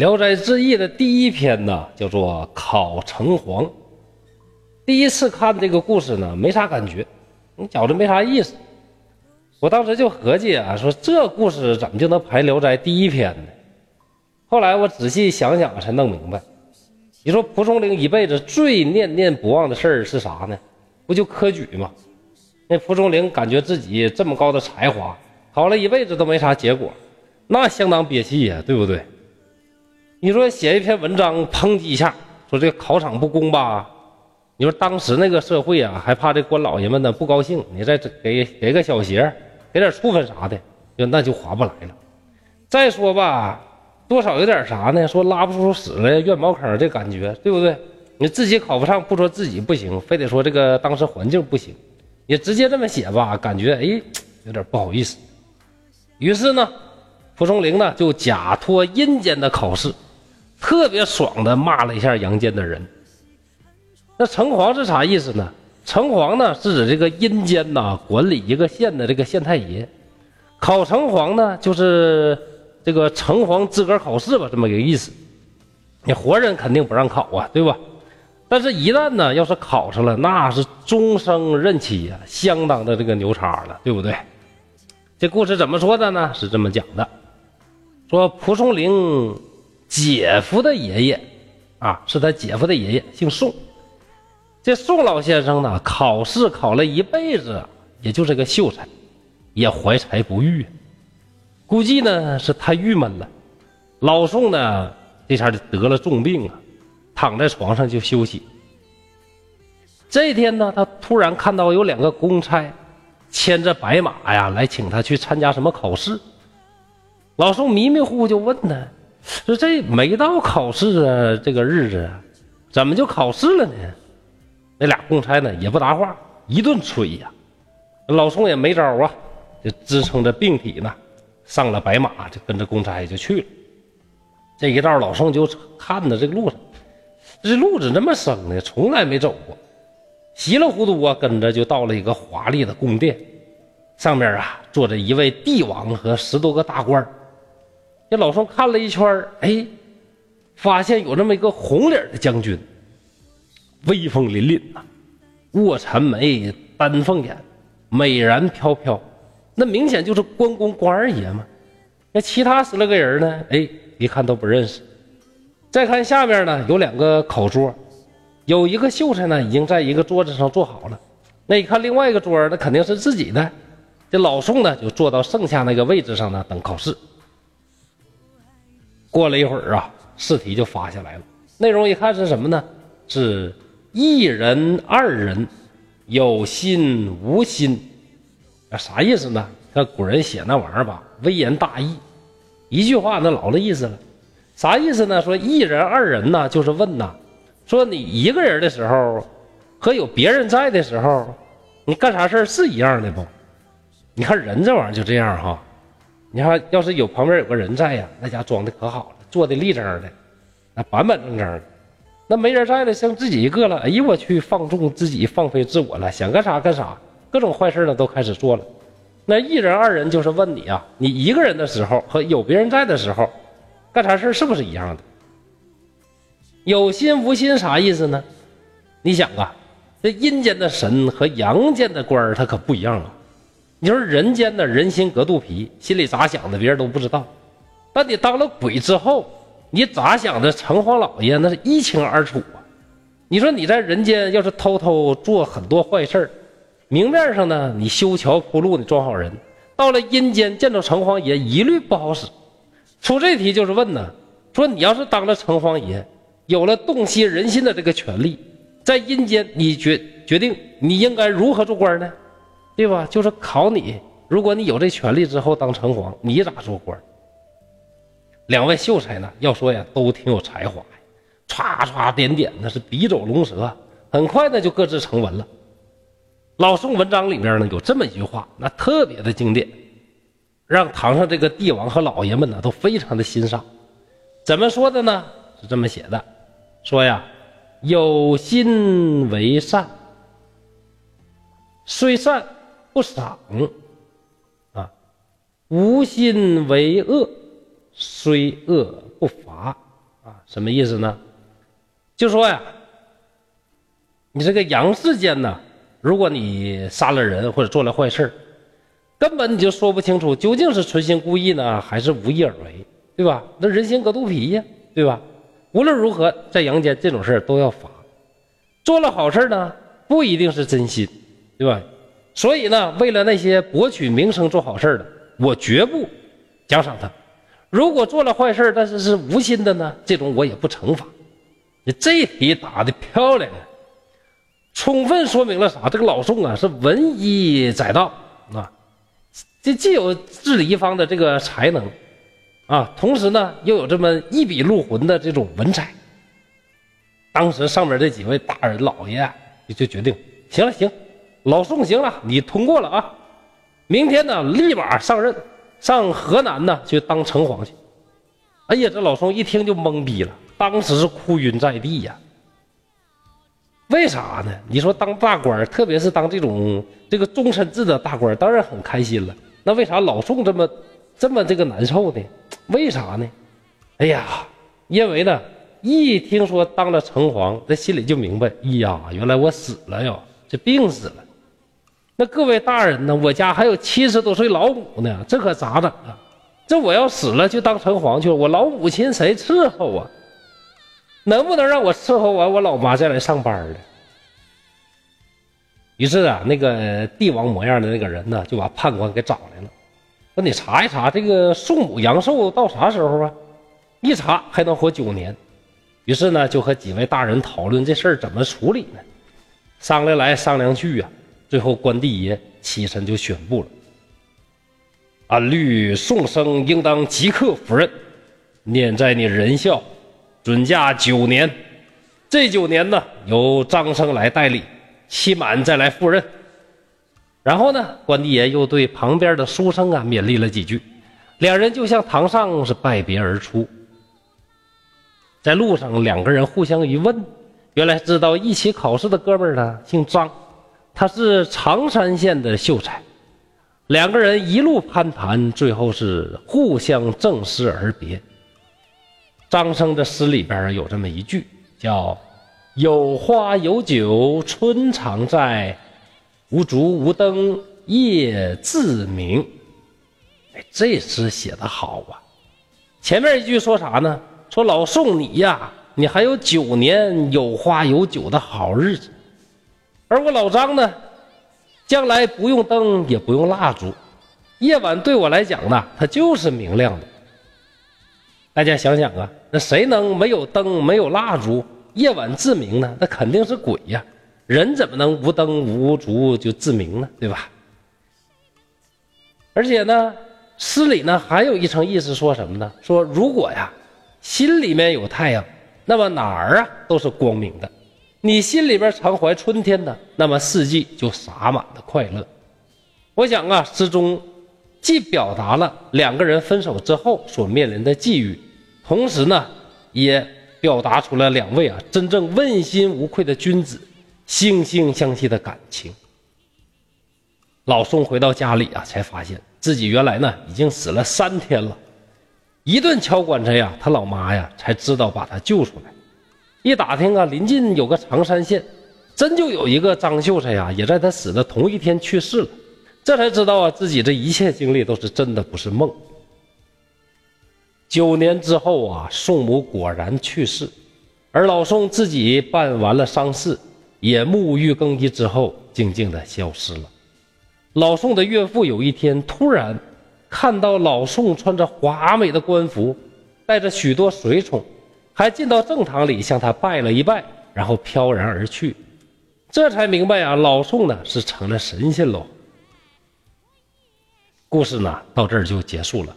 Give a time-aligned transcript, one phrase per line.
[0.00, 3.66] 聊斋志异》的第一篇呢，叫做《考城隍》。
[4.86, 7.06] 第一次看这个故事呢，没啥感觉，
[7.54, 8.54] 你觉着没啥意思。
[9.60, 13.42] 我当时就合计啊，说这故事怎么就能排《聊斋》第一篇呢？
[14.46, 16.40] 后来我仔细想想，才弄明白。
[17.22, 20.58] 你说蒲松龄一辈子最念念不忘的事儿是啥呢？
[21.06, 21.90] 不就科举吗？
[22.70, 25.14] 那蒲松龄感觉自己这么高的才华，
[25.52, 26.90] 考了一辈子都没啥结果，
[27.46, 29.04] 那相当憋气呀，对不对？
[30.22, 32.14] 你说写一篇文章抨击一下，
[32.50, 33.88] 说这个考场不公吧？
[34.58, 39.32] 你说当时那个社会啊，还怕这官老爷们呢不高兴，你再给给个小鞋，
[39.72, 40.60] 给点处分啥的，
[40.98, 41.96] 就那就划不来了。
[42.68, 43.62] 再说吧，
[44.06, 45.08] 多少有点啥呢？
[45.08, 47.74] 说拉不出屎来怨茅坑这感觉，对不对？
[48.18, 51.74] 你自己考不上，不说自己不行，非得说这个当时环境不行，
[52.26, 54.02] 你直接这么写吧，感觉哎
[54.44, 55.16] 有点不好意思。
[56.18, 56.70] 于是呢，
[57.34, 59.90] 蒲松龄呢就假托阴间的考试。
[60.60, 62.86] 特别爽的骂了一下阳间的人。
[64.16, 65.50] 那城隍是啥意思呢？
[65.86, 69.88] 城隍呢是指这个阴间呐管理一个县的这个县太爷。
[70.58, 72.38] 考城隍呢就是
[72.84, 75.10] 这个城隍资格考试吧，这么个意思。
[76.04, 77.76] 你活人肯定不让考啊，对吧？
[78.46, 84.14] 但是，一旦呢要是考上了，那是终生任期呀，相当的这个牛叉了，对不对？
[85.18, 86.30] 这故事怎么说的呢？
[86.34, 87.08] 是这么讲的：
[88.10, 89.34] 说蒲松龄。
[89.90, 91.20] 姐夫的爷爷，
[91.80, 93.52] 啊，是他姐夫的爷爷，姓宋。
[94.62, 97.60] 这宋老先生呢，考试考了一辈子，
[98.00, 98.86] 也就是个秀才，
[99.52, 100.64] 也怀才不遇。
[101.66, 103.28] 估计呢是太郁闷了。
[103.98, 104.92] 老宋呢，
[105.26, 106.54] 这下就得了重病啊，
[107.12, 108.44] 躺在床上就休息。
[110.08, 112.72] 这天呢，他突然看到有两个公差
[113.28, 116.16] 牵着白马呀，来请他去参加什么考试。
[117.34, 118.86] 老宋迷迷糊糊就问他。
[119.22, 122.10] 说这没到考试啊，这个日子
[122.70, 123.72] 怎么就考试了呢？
[124.78, 126.16] 那俩公差呢也不答话，
[126.46, 127.30] 一顿催呀。
[128.08, 129.12] 老宋也没招啊，
[129.62, 130.92] 就支撑着病体呢，
[131.44, 133.46] 上了白马，就跟着公差就去了。
[134.58, 135.48] 这一道老宋就
[135.78, 136.58] 看着这个路上，
[137.42, 138.60] 这路怎么这么生呢？
[138.60, 139.56] 从来没走过，
[140.34, 143.16] 稀里糊涂啊，跟着就到了一个华丽的宫殿，
[143.96, 147.06] 上面啊坐着一位帝王和十多个大官
[148.10, 149.64] 这老宋看了一圈哎，
[150.56, 152.58] 发现有这么一个红脸的将军，
[153.86, 154.82] 威风凛凛呐，
[155.52, 157.36] 卧蚕眉，丹凤眼，
[157.88, 159.00] 美髯飘飘，
[159.54, 161.46] 那明显就是关公关二爷嘛。
[162.10, 163.44] 那其他十来个人呢？
[163.50, 164.82] 哎，一看都不认识。
[165.70, 167.72] 再看下面呢，有两个考桌，
[168.44, 170.98] 有一个秀才呢，已经在一个桌子上坐好了。
[171.46, 173.48] 那一看另外一个桌，那肯定是自己的。
[174.10, 176.92] 这老宋呢，就坐到剩下那个位置上呢，等考试。
[179.10, 181.22] 过了一会儿啊，试题就发下来了。
[181.58, 182.62] 内容一看是什么呢？
[183.08, 183.54] 是
[183.92, 185.46] 一人、二人，
[186.06, 187.78] 有心无心，
[188.70, 189.48] 啊，啥意思呢？
[189.74, 191.96] 看古人写那玩意儿吧，微言大义，
[192.68, 193.98] 一句话那老了意思了。
[194.56, 195.20] 啥意思呢？
[195.22, 197.14] 说一人、二人呢，就是问呐，
[197.66, 199.26] 说你一个人的时候
[199.78, 201.34] 和有别人在的时候，
[201.84, 203.26] 你干啥事是一样的不？
[204.14, 205.62] 你看人这玩意儿就这样哈。
[206.32, 210.08] 你看，要是有旁边有个人在呀，那家装的可好了，坐的立正的，
[210.74, 211.62] 那板板正正的。
[212.28, 213.78] 那没人在了，剩自己一个了。
[213.78, 216.96] 哎呦我去，放纵自己，放飞自我了，想干啥干啥，
[217.30, 218.64] 各种坏事呢都开始做了。
[219.26, 223.28] 那一人二人就是问你啊，你一个人的时候和有别人在的时候，
[223.92, 225.02] 干啥事是不是一样的？
[226.62, 228.22] 有心无心啥意思呢？
[229.02, 229.52] 你想啊，
[230.00, 233.12] 这阴间的神和阳间的官儿他可不一样啊。
[233.82, 237.26] 你说人间的人心隔肚皮，心里咋想的，别人都不知道。
[237.94, 239.28] 但你当了鬼之后，
[239.70, 242.60] 你咋想的，城隍老爷那是一清二楚啊。
[243.28, 246.30] 你说你在人间要是偷偷做很多坏事
[246.88, 249.32] 明面上呢你修桥铺路，你装好人；
[249.76, 252.26] 到了阴间见到城隍爷，一律不好使。
[253.00, 254.10] 出这题就是问呢，
[254.52, 256.06] 说你要是当了城隍爷，
[256.44, 258.38] 有了洞悉人心的这个权利，
[258.84, 262.12] 在阴间你决决定你应该如何做官呢？
[262.76, 263.06] 对吧？
[263.10, 266.98] 就是考你，如果你有这权利之后当城隍，你咋做官？
[268.46, 269.30] 两位秀才呢？
[269.38, 270.86] 要说呀，都挺有才华呀，
[271.46, 273.70] 唰唰点点，那是笔走龙蛇，
[274.10, 275.46] 很快呢就各自成文了。
[276.56, 279.68] 老宋文章里面呢有这么一句话，那特别的经典，
[280.66, 283.64] 让堂上这个帝王和老爷们呢都非常的欣赏。
[284.46, 285.24] 怎么说的呢？
[285.60, 286.24] 是这么写的，
[286.82, 287.22] 说呀，
[287.82, 289.86] 有心为善，
[291.84, 292.42] 虽善。
[292.92, 293.38] 不赏，
[294.72, 294.90] 啊，
[295.68, 297.28] 无心为恶，
[297.92, 299.76] 虽恶不罚。
[300.22, 301.18] 啊，什么意思呢？
[302.16, 302.60] 就说呀，
[304.32, 305.58] 你这个阳世间呢，
[306.00, 308.30] 如果你杀了人或者做了坏事
[309.18, 312.84] 根本你就说不清楚究竟是存心故意呢，还是无意而为，
[313.16, 313.42] 对吧？
[313.58, 314.64] 那人心隔肚皮呀，
[314.94, 315.20] 对吧？
[315.72, 317.88] 无论如何，在阳间这种事都要罚。
[318.84, 319.72] 做了好事呢，
[320.08, 321.08] 不一定是真心，
[321.56, 321.80] 对吧？
[322.40, 325.06] 所以呢，为了那些博取名声做好事的，
[325.38, 326.08] 我绝不
[326.66, 327.10] 奖赏他。
[327.68, 331.06] 如果做了坏事但是是无心的呢，这种我也不惩罚。
[331.84, 333.60] 你这题答的漂亮啊，
[334.72, 335.90] 充分说明了啥？
[335.90, 338.10] 这个老宋啊是文医载道
[338.54, 338.72] 啊，
[339.60, 341.86] 这既有治理一方的这个才能
[342.68, 345.92] 啊，同时呢又有这么一笔入魂的这种文采。
[347.34, 349.30] 当时上面这几位大人老爷
[349.68, 350.16] 就就决定，
[350.48, 350.90] 行了行，
[351.44, 353.12] 老宋行了，你通过了啊，
[353.86, 355.34] 明天呢立马上任，
[355.80, 357.72] 上河南呢去当城隍去。
[358.66, 362.16] 哎呀，这老宋一听就懵逼了，当时是哭晕在地呀。
[363.88, 364.52] 为啥呢？
[364.68, 369.34] 你说当大官，特别是当这种这个终身制的大官，当然很开心了。
[369.64, 370.68] 那为啥老宋这么
[371.18, 372.22] 这么这个难受呢？
[372.68, 373.28] 为啥呢？
[373.98, 374.46] 哎呀，
[374.88, 375.40] 因为呢。
[375.82, 380.14] 一听说当了城隍，这心里就明白，哎呀，原来我死了呀，
[380.46, 381.24] 这病死了。
[382.20, 383.14] 那各位大人呢？
[383.16, 386.14] 我家还有七十多岁老母呢，这可咋整啊？
[386.66, 390.06] 这我要死了就当城隍去了，我老母亲谁伺候啊？
[391.24, 393.76] 能不能让我伺候完我老妈再来上班呢？
[395.96, 399.70] 于是啊，那个帝王模样的那个人呢，就把判官给找来了，
[400.34, 403.32] 说你查一查这个宋母阳寿到啥时候啊？
[404.02, 405.34] 一查还能活九年。
[406.04, 409.00] 于是呢，就和几位大人讨论这事儿怎么处理呢？
[409.78, 411.08] 商量来商量去啊，
[411.50, 413.66] 最后关帝爷起身就宣布了：
[415.26, 417.90] 按律，宋生应当即刻赴任，
[418.62, 419.82] 念在你仁孝，
[420.44, 421.50] 准假九年。
[422.28, 424.62] 这九年呢，由张生来代理，
[425.08, 426.22] 期满再来赴任。
[427.42, 430.80] 然后呢，关帝爷又对旁边的书生啊勉励了几句，
[431.38, 433.68] 两人就向堂上是拜别而出。
[435.42, 437.24] 在路上，两个人互相一问，
[437.74, 440.30] 原来知道一起考试的哥们儿呢，姓张，
[441.00, 443.00] 他是常山县的秀才。
[443.86, 448.20] 两个人一路攀谈，最后是互相赠诗而别。
[449.48, 451.46] 张生的诗里边有这么一句，
[451.78, 452.18] 叫
[452.76, 455.74] “有花有酒春常在，
[456.50, 459.40] 无烛无灯夜自明”。
[460.52, 462.20] 哎，这诗写的好啊！
[463.00, 464.20] 前面一句说啥呢？
[464.50, 469.08] 说老宋你呀，你还有九年有花有酒的好日子，
[470.10, 470.92] 而我老张呢，
[471.86, 473.94] 将来不用灯也不用蜡烛，
[474.58, 477.06] 夜晚对我来讲呢，它就是明亮的。
[478.52, 481.64] 大家想想啊，那谁能没有灯没有蜡烛，
[481.94, 482.96] 夜晚自明呢？
[482.98, 484.04] 那肯定是鬼呀！
[484.48, 487.08] 人怎么能无灯无烛就自明呢？
[487.20, 487.48] 对吧？
[489.54, 490.12] 而且呢，
[490.58, 492.72] 诗里呢还有一层意思，说什么呢？
[492.82, 493.72] 说如果呀。
[494.20, 495.42] 心里面有太阳，
[495.86, 497.70] 那么哪儿啊都是光明的。
[498.22, 502.26] 你心里边常怀春天的，那么四季就洒满了快乐。
[503.14, 504.20] 我想啊，诗中
[504.82, 508.38] 既表达了两个人分手之后所面临的际遇，
[508.84, 509.46] 同时呢，
[509.92, 510.26] 也
[510.60, 513.80] 表达出了两位啊真正问心无愧的君子
[514.28, 515.94] 惺惺相惜的感情。
[517.64, 521.76] 老宋回到家里啊，才发现自己原来呢已经死了三天了。
[522.64, 525.90] 一顿敲棺材呀，他老妈呀才知道把他救出来。
[526.62, 528.62] 一打听啊，临近有个常山县，
[529.16, 532.48] 真就有一个张秀才呀，也在他死的同一天去世了。
[533.02, 535.90] 这才知道啊，自己这一切经历都是真的，不是梦。
[537.88, 540.68] 九年之后啊，宋母果然去世，
[541.32, 543.58] 而老宋自己办完了丧事，
[544.00, 546.82] 也沐浴更衣之后，静静的消失了。
[547.72, 549.78] 老宋的岳父有一天突然。
[550.32, 552.96] 看到老宋穿着华美的官服，
[553.46, 554.64] 带着许多随从，
[555.20, 557.22] 还进到正堂里向他拜了一拜，
[557.52, 558.74] 然后飘然而去，
[559.50, 562.26] 这才明白啊，老宋呢是成了神仙喽。
[564.48, 566.16] 故事呢到这儿就结束了，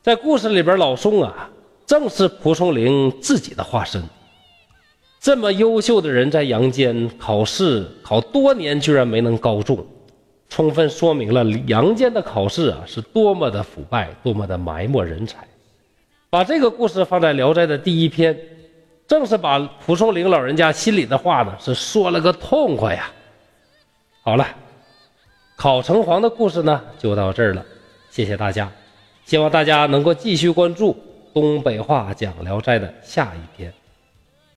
[0.00, 1.50] 在故事里边，老宋啊
[1.84, 4.00] 正是蒲松龄自己的化身。
[5.18, 9.84] 这么优秀的人在阳间考试考多年，居然没能高中。
[10.48, 15.49] 充分说明了阳间的考试啊是多么的腐败，多么的埋没人才。
[16.30, 18.38] 把这个故事放在《聊斋》的第一篇，
[19.08, 23.10] 正是把蒲松龄老人家心里的话呢是说了个痛快呀。
[24.22, 24.46] 好了，
[25.56, 27.66] 考城隍的故事呢就到这儿了，
[28.10, 28.70] 谢谢大家，
[29.24, 30.96] 希望大家能够继续关注
[31.34, 33.72] 东北话讲《聊斋》的下一篇。